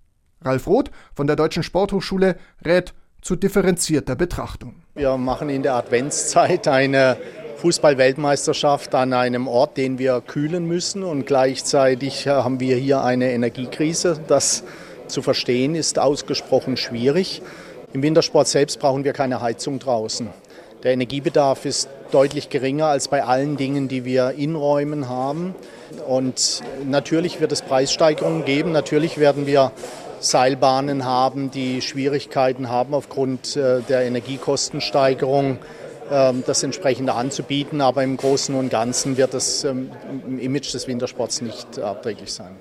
Ralf 0.42 0.66
Roth 0.66 0.90
von 1.14 1.28
der 1.28 1.36
Deutschen 1.36 1.62
Sporthochschule 1.62 2.38
rät 2.64 2.92
zu 3.22 3.36
differenzierter 3.36 4.16
Betrachtung. 4.16 4.82
Wir 4.98 5.16
machen 5.16 5.48
in 5.48 5.62
der 5.62 5.74
Adventszeit 5.74 6.66
eine 6.66 7.18
Fußball-Weltmeisterschaft 7.58 8.96
an 8.96 9.12
einem 9.12 9.46
Ort, 9.46 9.76
den 9.76 10.00
wir 10.00 10.20
kühlen 10.20 10.66
müssen 10.66 11.04
und 11.04 11.24
gleichzeitig 11.24 12.26
haben 12.26 12.58
wir 12.58 12.74
hier 12.74 13.04
eine 13.04 13.30
Energiekrise. 13.30 14.18
Das 14.26 14.64
zu 15.06 15.22
verstehen 15.22 15.76
ist 15.76 16.00
ausgesprochen 16.00 16.76
schwierig. 16.76 17.42
Im 17.92 18.02
Wintersport 18.02 18.48
selbst 18.48 18.80
brauchen 18.80 19.04
wir 19.04 19.12
keine 19.12 19.40
Heizung 19.40 19.78
draußen. 19.78 20.30
Der 20.82 20.94
Energiebedarf 20.94 21.64
ist 21.64 21.88
deutlich 22.10 22.48
geringer 22.48 22.86
als 22.86 23.06
bei 23.06 23.22
allen 23.22 23.56
Dingen, 23.56 23.86
die 23.86 24.04
wir 24.04 24.32
in 24.32 24.56
Räumen 24.56 25.08
haben. 25.08 25.54
Und 26.08 26.64
natürlich 26.84 27.40
wird 27.40 27.52
es 27.52 27.62
Preissteigerungen 27.62 28.44
geben. 28.44 28.72
Natürlich 28.72 29.18
werden 29.18 29.46
wir 29.46 29.70
Seilbahnen 30.20 31.04
haben, 31.04 31.50
die 31.50 31.80
Schwierigkeiten 31.80 32.68
haben 32.68 32.94
aufgrund 32.94 33.56
äh, 33.56 33.80
der 33.82 34.02
Energiekostensteigerung 34.02 35.58
ähm, 36.10 36.42
das 36.46 36.62
entsprechende 36.62 37.14
anzubieten. 37.14 37.80
Aber 37.80 38.02
im 38.02 38.16
Großen 38.16 38.54
und 38.54 38.70
Ganzen 38.70 39.16
wird 39.16 39.34
es 39.34 39.64
ähm, 39.64 39.90
im 40.26 40.38
Image 40.38 40.72
des 40.74 40.86
Wintersports 40.86 41.40
nicht 41.42 41.78
abträglich 41.78 42.32
sein. 42.32 42.56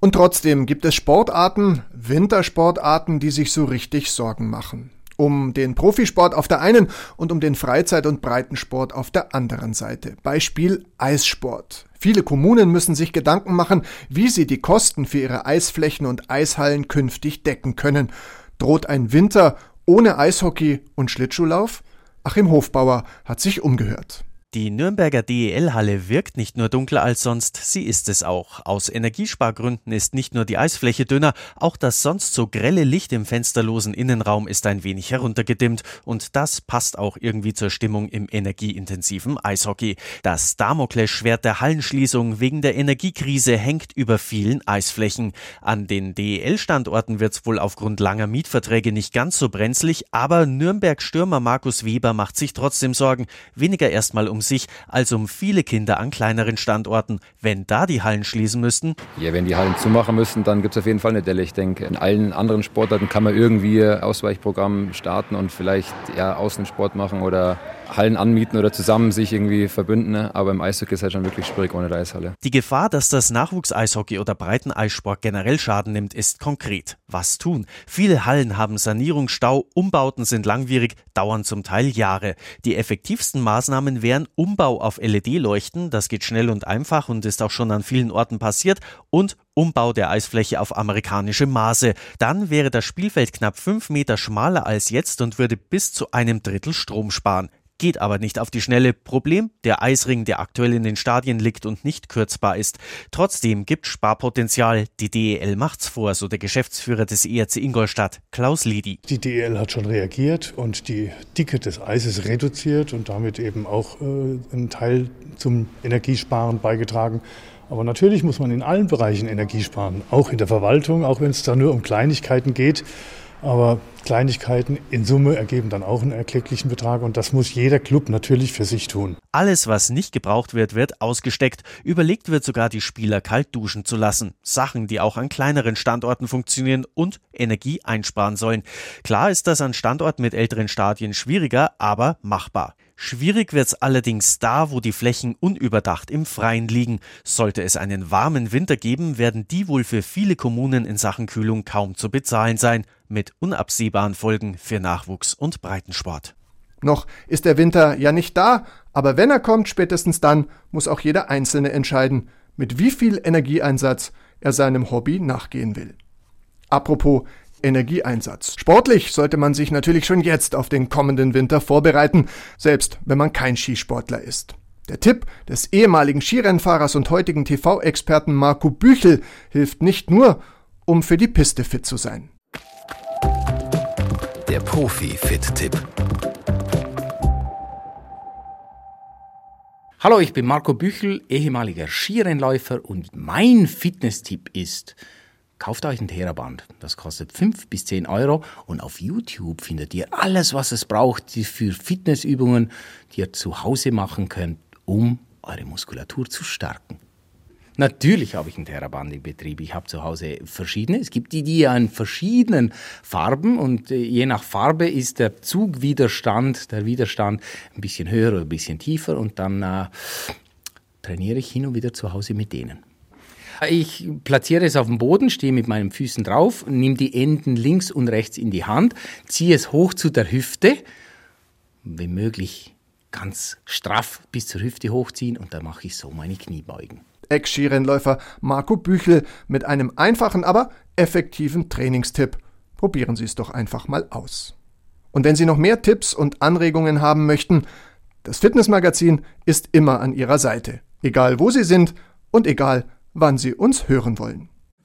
Und 0.00 0.12
trotzdem 0.12 0.66
gibt 0.66 0.84
es 0.84 0.94
Sportarten, 0.94 1.82
Wintersportarten, 1.92 3.20
die 3.20 3.30
sich 3.30 3.52
so 3.52 3.64
richtig 3.64 4.10
Sorgen 4.10 4.48
machen 4.48 4.90
um 5.20 5.52
den 5.52 5.74
Profisport 5.74 6.34
auf 6.34 6.48
der 6.48 6.60
einen 6.60 6.88
und 7.16 7.30
um 7.30 7.40
den 7.40 7.54
Freizeit- 7.54 8.06
und 8.06 8.22
Breitensport 8.22 8.94
auf 8.94 9.10
der 9.10 9.34
anderen 9.34 9.74
Seite. 9.74 10.16
Beispiel 10.22 10.86
Eissport. 10.96 11.86
Viele 11.98 12.22
Kommunen 12.22 12.70
müssen 12.70 12.94
sich 12.94 13.12
Gedanken 13.12 13.54
machen, 13.54 13.82
wie 14.08 14.28
sie 14.28 14.46
die 14.46 14.62
Kosten 14.62 15.04
für 15.04 15.18
ihre 15.18 15.44
Eisflächen 15.44 16.06
und 16.06 16.30
Eishallen 16.30 16.88
künftig 16.88 17.42
decken 17.42 17.76
können. 17.76 18.10
Droht 18.58 18.86
ein 18.86 19.12
Winter 19.12 19.56
ohne 19.84 20.18
Eishockey 20.18 20.80
und 20.94 21.10
Schlittschuhlauf? 21.10 21.82
Achim 22.24 22.50
Hofbauer 22.50 23.04
hat 23.26 23.40
sich 23.40 23.62
umgehört. 23.62 24.24
Die 24.52 24.70
Nürnberger 24.70 25.22
DEL-Halle 25.22 26.08
wirkt 26.08 26.36
nicht 26.36 26.56
nur 26.56 26.68
dunkler 26.68 27.04
als 27.04 27.22
sonst, 27.22 27.56
sie 27.56 27.84
ist 27.84 28.08
es 28.08 28.24
auch. 28.24 28.66
Aus 28.66 28.88
Energiespargründen 28.88 29.92
ist 29.92 30.12
nicht 30.12 30.34
nur 30.34 30.44
die 30.44 30.58
Eisfläche 30.58 31.04
dünner, 31.04 31.34
auch 31.54 31.76
das 31.76 32.02
sonst 32.02 32.34
so 32.34 32.48
grelle 32.48 32.82
Licht 32.82 33.12
im 33.12 33.26
fensterlosen 33.26 33.94
Innenraum 33.94 34.48
ist 34.48 34.66
ein 34.66 34.82
wenig 34.82 35.12
heruntergedimmt 35.12 35.84
und 36.04 36.34
das 36.34 36.60
passt 36.60 36.98
auch 36.98 37.16
irgendwie 37.20 37.54
zur 37.54 37.70
Stimmung 37.70 38.08
im 38.08 38.26
energieintensiven 38.28 39.38
Eishockey. 39.38 39.94
Das 40.24 40.56
Damoklesschwert 40.56 41.44
der 41.44 41.60
Hallenschließung 41.60 42.40
wegen 42.40 42.60
der 42.60 42.74
Energiekrise 42.74 43.56
hängt 43.56 43.92
über 43.92 44.18
vielen 44.18 44.66
Eisflächen. 44.66 45.32
An 45.60 45.86
den 45.86 46.16
DEL-Standorten 46.16 47.20
wird 47.20 47.34
es 47.34 47.46
wohl 47.46 47.60
aufgrund 47.60 48.00
langer 48.00 48.26
Mietverträge 48.26 48.90
nicht 48.90 49.12
ganz 49.12 49.38
so 49.38 49.48
brenzlig, 49.48 50.06
aber 50.10 50.44
Nürnberg-Stürmer 50.44 51.38
Markus 51.38 51.84
Weber 51.84 52.14
macht 52.14 52.36
sich 52.36 52.52
trotzdem 52.52 52.94
Sorgen, 52.94 53.28
weniger 53.54 53.88
erstmal 53.88 54.26
um 54.26 54.39
sich 54.40 54.66
als 54.88 55.12
um 55.12 55.28
viele 55.28 55.62
Kinder 55.62 55.98
an 56.00 56.10
kleineren 56.10 56.56
Standorten. 56.56 57.20
Wenn 57.40 57.66
da 57.66 57.86
die 57.86 58.02
Hallen 58.02 58.24
schließen 58.24 58.60
müssten. 58.60 58.94
Ja, 59.18 59.32
wenn 59.32 59.46
die 59.46 59.56
Hallen 59.56 59.76
zumachen 59.78 60.14
müssen, 60.14 60.44
dann 60.44 60.62
gibt 60.62 60.76
es 60.76 60.78
auf 60.78 60.86
jeden 60.86 60.98
Fall 60.98 61.12
eine 61.12 61.22
Delle. 61.22 61.42
Ich 61.42 61.52
denke, 61.52 61.84
in 61.84 61.96
allen 61.96 62.32
anderen 62.32 62.62
Sportarten 62.62 63.08
kann 63.08 63.22
man 63.22 63.36
irgendwie 63.36 63.84
Ausweichprogramm 63.84 64.92
starten 64.92 65.34
und 65.34 65.50
vielleicht 65.50 65.94
ja, 66.16 66.36
Außensport 66.36 66.94
machen 66.96 67.22
oder 67.22 67.58
Hallen 67.96 68.16
anmieten 68.16 68.58
oder 68.58 68.72
zusammen 68.72 69.12
sich 69.12 69.32
irgendwie 69.32 69.68
verbünden. 69.68 70.12
Ne? 70.12 70.34
Aber 70.34 70.50
im 70.50 70.60
Eishockey 70.60 70.94
ist 70.94 71.02
halt 71.02 71.12
schon 71.12 71.24
wirklich 71.24 71.46
schwierig 71.46 71.74
ohne 71.74 71.88
die 71.88 71.94
Eishalle. 71.94 72.34
Die 72.44 72.50
Gefahr, 72.50 72.88
dass 72.88 73.08
das 73.08 73.30
Nachwuchseishockey 73.30 74.18
oder 74.18 74.34
Breiteneissport 74.34 75.22
generell 75.22 75.58
Schaden 75.58 75.92
nimmt, 75.92 76.14
ist 76.14 76.40
konkret. 76.40 76.98
Was 77.06 77.38
tun? 77.38 77.66
Viele 77.86 78.24
Hallen 78.24 78.56
haben 78.56 78.78
Sanierungsstau, 78.78 79.66
Umbauten 79.74 80.24
sind 80.24 80.46
langwierig, 80.46 80.94
dauern 81.14 81.44
zum 81.44 81.62
Teil 81.62 81.88
Jahre. 81.88 82.34
Die 82.64 82.76
effektivsten 82.76 83.40
Maßnahmen 83.40 84.02
wären 84.02 84.28
Umbau 84.34 84.80
auf 84.80 84.98
LED-Leuchten, 84.98 85.90
das 85.90 86.08
geht 86.08 86.24
schnell 86.24 86.50
und 86.50 86.66
einfach 86.66 87.08
und 87.08 87.24
ist 87.24 87.42
auch 87.42 87.50
schon 87.50 87.70
an 87.70 87.82
vielen 87.82 88.10
Orten 88.10 88.38
passiert, 88.38 88.80
und 89.10 89.36
Umbau 89.54 89.92
der 89.92 90.10
Eisfläche 90.10 90.60
auf 90.60 90.76
amerikanische 90.76 91.46
Maße. 91.46 91.94
Dann 92.18 92.50
wäre 92.50 92.70
das 92.70 92.84
Spielfeld 92.84 93.32
knapp 93.32 93.58
fünf 93.58 93.90
Meter 93.90 94.16
schmaler 94.16 94.66
als 94.66 94.90
jetzt 94.90 95.20
und 95.20 95.38
würde 95.38 95.56
bis 95.56 95.92
zu 95.92 96.12
einem 96.12 96.42
Drittel 96.42 96.72
Strom 96.72 97.10
sparen 97.10 97.50
geht 97.80 98.00
aber 98.00 98.18
nicht 98.18 98.38
auf 98.38 98.50
die 98.50 98.60
Schnelle. 98.60 98.92
Problem, 98.92 99.50
der 99.64 99.82
Eisring, 99.82 100.24
der 100.24 100.38
aktuell 100.38 100.74
in 100.74 100.84
den 100.84 100.94
Stadien 100.94 101.40
liegt 101.40 101.66
und 101.66 101.84
nicht 101.84 102.08
kürzbar 102.08 102.56
ist. 102.56 102.78
Trotzdem 103.10 103.66
gibt 103.66 103.86
Sparpotenzial. 103.86 104.84
Die 105.00 105.10
DEL 105.10 105.56
macht's 105.56 105.88
vor, 105.88 106.14
so 106.14 106.28
der 106.28 106.38
Geschäftsführer 106.38 107.06
des 107.06 107.24
ERC 107.24 107.56
Ingolstadt, 107.56 108.20
Klaus 108.30 108.64
Liedi. 108.64 109.00
Die 109.08 109.18
DEL 109.18 109.58
hat 109.58 109.72
schon 109.72 109.86
reagiert 109.86 110.52
und 110.54 110.86
die 110.88 111.10
Dicke 111.36 111.58
des 111.58 111.80
Eises 111.80 112.26
reduziert 112.26 112.92
und 112.92 113.08
damit 113.08 113.38
eben 113.38 113.66
auch 113.66 114.00
äh, 114.00 114.04
einen 114.04 114.68
Teil 114.68 115.10
zum 115.36 115.68
Energiesparen 115.82 116.60
beigetragen. 116.60 117.22
Aber 117.70 117.82
natürlich 117.82 118.22
muss 118.22 118.38
man 118.38 118.50
in 118.50 118.62
allen 118.62 118.88
Bereichen 118.88 119.26
Energie 119.26 119.62
sparen, 119.62 120.02
auch 120.10 120.30
in 120.30 120.38
der 120.38 120.48
Verwaltung, 120.48 121.04
auch 121.04 121.20
wenn 121.20 121.30
es 121.30 121.42
da 121.44 121.56
nur 121.56 121.72
um 121.72 121.82
Kleinigkeiten 121.82 122.52
geht. 122.52 122.84
Aber 123.42 123.80
Kleinigkeiten 124.04 124.78
in 124.90 125.04
Summe 125.04 125.36
ergeben 125.36 125.70
dann 125.70 125.82
auch 125.82 126.02
einen 126.02 126.12
erklecklichen 126.12 126.68
Betrag 126.68 127.02
und 127.02 127.16
das 127.16 127.32
muss 127.32 127.54
jeder 127.54 127.78
Club 127.78 128.08
natürlich 128.08 128.52
für 128.52 128.64
sich 128.64 128.88
tun. 128.88 129.16
Alles, 129.32 129.66
was 129.66 129.90
nicht 129.90 130.12
gebraucht 130.12 130.54
wird, 130.54 130.74
wird 130.74 131.00
ausgesteckt. 131.00 131.62
Überlegt 131.84 132.30
wird 132.30 132.44
sogar, 132.44 132.68
die 132.68 132.80
Spieler 132.80 133.20
kalt 133.20 133.54
duschen 133.54 133.84
zu 133.84 133.96
lassen. 133.96 134.34
Sachen, 134.42 134.86
die 134.86 135.00
auch 135.00 135.16
an 135.16 135.28
kleineren 135.28 135.76
Standorten 135.76 136.28
funktionieren 136.28 136.84
und 136.94 137.20
Energie 137.32 137.80
einsparen 137.84 138.36
sollen. 138.36 138.62
Klar 139.04 139.30
ist 139.30 139.46
das 139.46 139.60
an 139.60 139.74
Standorten 139.74 140.22
mit 140.22 140.34
älteren 140.34 140.68
Stadien 140.68 141.14
schwieriger, 141.14 141.72
aber 141.78 142.18
machbar. 142.22 142.74
Schwierig 143.02 143.54
wird's 143.54 143.72
allerdings 143.72 144.40
da, 144.40 144.70
wo 144.70 144.80
die 144.80 144.92
Flächen 144.92 145.34
unüberdacht 145.40 146.10
im 146.10 146.26
Freien 146.26 146.68
liegen. 146.68 147.00
Sollte 147.24 147.62
es 147.62 147.78
einen 147.78 148.10
warmen 148.10 148.52
Winter 148.52 148.76
geben, 148.76 149.16
werden 149.16 149.48
die 149.48 149.68
wohl 149.68 149.84
für 149.84 150.02
viele 150.02 150.36
Kommunen 150.36 150.84
in 150.84 150.98
Sachen 150.98 151.24
Kühlung 151.24 151.64
kaum 151.64 151.94
zu 151.94 152.10
bezahlen 152.10 152.58
sein, 152.58 152.84
mit 153.08 153.32
unabsehbaren 153.38 153.89
Folgen 154.14 154.56
für 154.56 154.80
Nachwuchs 154.80 155.34
und 155.34 155.60
Breitensport. 155.60 156.34
Noch 156.82 157.06
ist 157.28 157.44
der 157.44 157.58
Winter 157.58 157.96
ja 157.98 158.12
nicht 158.12 158.36
da, 158.36 158.64
aber 158.92 159.16
wenn 159.16 159.30
er 159.30 159.40
kommt, 159.40 159.68
spätestens 159.68 160.20
dann 160.20 160.46
muss 160.70 160.88
auch 160.88 161.00
jeder 161.00 161.30
Einzelne 161.30 161.72
entscheiden, 161.72 162.28
mit 162.56 162.78
wie 162.78 162.90
viel 162.90 163.20
Energieeinsatz 163.22 164.12
er 164.40 164.52
seinem 164.52 164.90
Hobby 164.90 165.20
nachgehen 165.20 165.76
will. 165.76 165.94
Apropos 166.68 167.22
Energieeinsatz. 167.62 168.54
Sportlich 168.58 169.12
sollte 169.12 169.36
man 169.36 169.54
sich 169.54 169.70
natürlich 169.70 170.06
schon 170.06 170.20
jetzt 170.20 170.54
auf 170.54 170.68
den 170.68 170.88
kommenden 170.88 171.34
Winter 171.34 171.60
vorbereiten, 171.60 172.26
selbst 172.56 172.98
wenn 173.04 173.18
man 173.18 173.32
kein 173.32 173.56
Skisportler 173.56 174.20
ist. 174.20 174.54
Der 174.88 174.98
Tipp 174.98 175.26
des 175.48 175.72
ehemaligen 175.72 176.20
Skirennfahrers 176.20 176.96
und 176.96 177.10
heutigen 177.10 177.44
TV-Experten 177.44 178.34
Marco 178.34 178.70
Büchel 178.70 179.22
hilft 179.50 179.82
nicht 179.82 180.10
nur, 180.10 180.42
um 180.84 181.02
für 181.02 181.16
die 181.16 181.28
Piste 181.28 181.64
fit 181.64 181.86
zu 181.86 181.96
sein. 181.96 182.30
Der 184.60 184.66
Profi-Fit-Tipp. 184.66 185.72
Hallo, 190.00 190.20
ich 190.20 190.34
bin 190.34 190.44
Marco 190.44 190.74
Büchel, 190.74 191.22
ehemaliger 191.30 191.88
Skirennläufer 191.88 192.84
und 192.84 193.16
mein 193.16 193.66
Fitness-Tipp 193.66 194.50
ist, 194.52 194.96
Kauft 195.58 195.86
euch 195.86 196.00
ein 196.00 196.08
Theraband. 196.08 196.64
Das 196.78 196.98
kostet 196.98 197.32
5 197.32 197.68
bis 197.68 197.86
10 197.86 198.06
Euro 198.06 198.44
und 198.66 198.82
auf 198.82 199.00
YouTube 199.00 199.62
findet 199.62 199.94
ihr 199.94 200.08
alles, 200.10 200.52
was 200.52 200.72
es 200.72 200.84
braucht 200.84 201.30
für 201.30 201.72
Fitnessübungen, 201.72 202.70
die 203.12 203.20
ihr 203.20 203.32
zu 203.32 203.62
Hause 203.62 203.92
machen 203.92 204.28
könnt, 204.28 204.58
um 204.84 205.18
eure 205.42 205.64
Muskulatur 205.64 206.28
zu 206.28 206.44
stärken. 206.44 207.00
Natürlich 207.80 208.34
habe 208.34 208.50
ich 208.50 208.58
ein 208.58 208.66
Theraband 208.66 209.10
im 209.10 209.22
Betrieb. 209.22 209.58
Ich 209.62 209.74
habe 209.74 209.86
zu 209.86 210.04
Hause 210.04 210.40
verschiedene. 210.44 210.98
Es 210.98 211.08
gibt 211.08 211.32
die, 211.32 211.42
die 211.42 211.62
in 211.62 211.88
verschiedenen 211.88 212.74
Farben 213.02 213.58
und 213.58 213.90
äh, 213.90 213.96
je 213.96 214.26
nach 214.26 214.42
Farbe 214.42 214.86
ist 214.86 215.18
der 215.18 215.40
Zugwiderstand, 215.40 216.72
der 216.72 216.84
Widerstand 216.84 217.42
ein 217.74 217.80
bisschen 217.80 218.10
höher 218.10 218.32
oder 218.32 218.42
ein 218.42 218.50
bisschen 218.50 218.78
tiefer 218.78 219.16
und 219.16 219.38
dann 219.38 219.62
äh, 219.62 219.86
trainiere 221.00 221.38
ich 221.38 221.50
hin 221.50 221.64
und 221.64 221.74
wieder 221.74 221.94
zu 221.94 222.12
Hause 222.12 222.34
mit 222.34 222.52
denen. 222.52 222.80
Ich 223.70 224.06
platziere 224.24 224.66
es 224.66 224.76
auf 224.76 224.86
dem 224.86 224.98
Boden, 224.98 225.30
stehe 225.30 225.54
mit 225.54 225.66
meinen 225.66 225.90
Füßen 225.90 226.22
drauf, 226.22 226.66
nehme 226.66 226.96
die 226.96 227.14
Enden 227.14 227.56
links 227.56 227.90
und 227.90 228.08
rechts 228.08 228.36
in 228.36 228.50
die 228.50 228.66
Hand, 228.66 228.94
ziehe 229.24 229.54
es 229.54 229.72
hoch 229.72 229.94
zu 229.94 230.10
der 230.10 230.30
Hüfte, 230.30 230.76
wenn 231.84 232.12
möglich 232.12 232.74
ganz 233.10 233.56
straff 233.64 234.20
bis 234.32 234.48
zur 234.48 234.60
Hüfte 234.60 234.90
hochziehen 234.90 235.38
und 235.38 235.54
dann 235.54 235.64
mache 235.64 235.86
ich 235.86 235.96
so 235.96 236.10
meine 236.10 236.36
Kniebeugen. 236.36 237.08
Ex-Skirennläufer 237.30 238.18
Marco 238.40 238.76
Büchel 238.76 239.24
mit 239.48 239.64
einem 239.64 239.92
einfachen, 239.96 240.44
aber 240.44 240.70
effektiven 240.96 241.70
Trainingstipp. 241.70 242.36
Probieren 242.76 243.16
Sie 243.16 243.24
es 243.24 243.34
doch 243.34 243.50
einfach 243.50 243.88
mal 243.88 244.06
aus. 244.10 244.56
Und 245.12 245.24
wenn 245.24 245.36
Sie 245.36 245.46
noch 245.46 245.56
mehr 245.56 245.82
Tipps 245.82 246.12
und 246.12 246.42
Anregungen 246.42 247.00
haben 247.00 247.26
möchten, 247.26 247.66
das 248.22 248.38
Fitnessmagazin 248.38 249.24
ist 249.46 249.70
immer 249.72 250.00
an 250.00 250.12
Ihrer 250.12 250.38
Seite, 250.38 250.80
egal 251.02 251.38
wo 251.40 251.50
Sie 251.50 251.64
sind 251.64 251.94
und 252.30 252.46
egal 252.46 252.84
wann 253.14 253.38
Sie 253.38 253.54
uns 253.54 253.88
hören 253.88 254.18
wollen. 254.18 254.49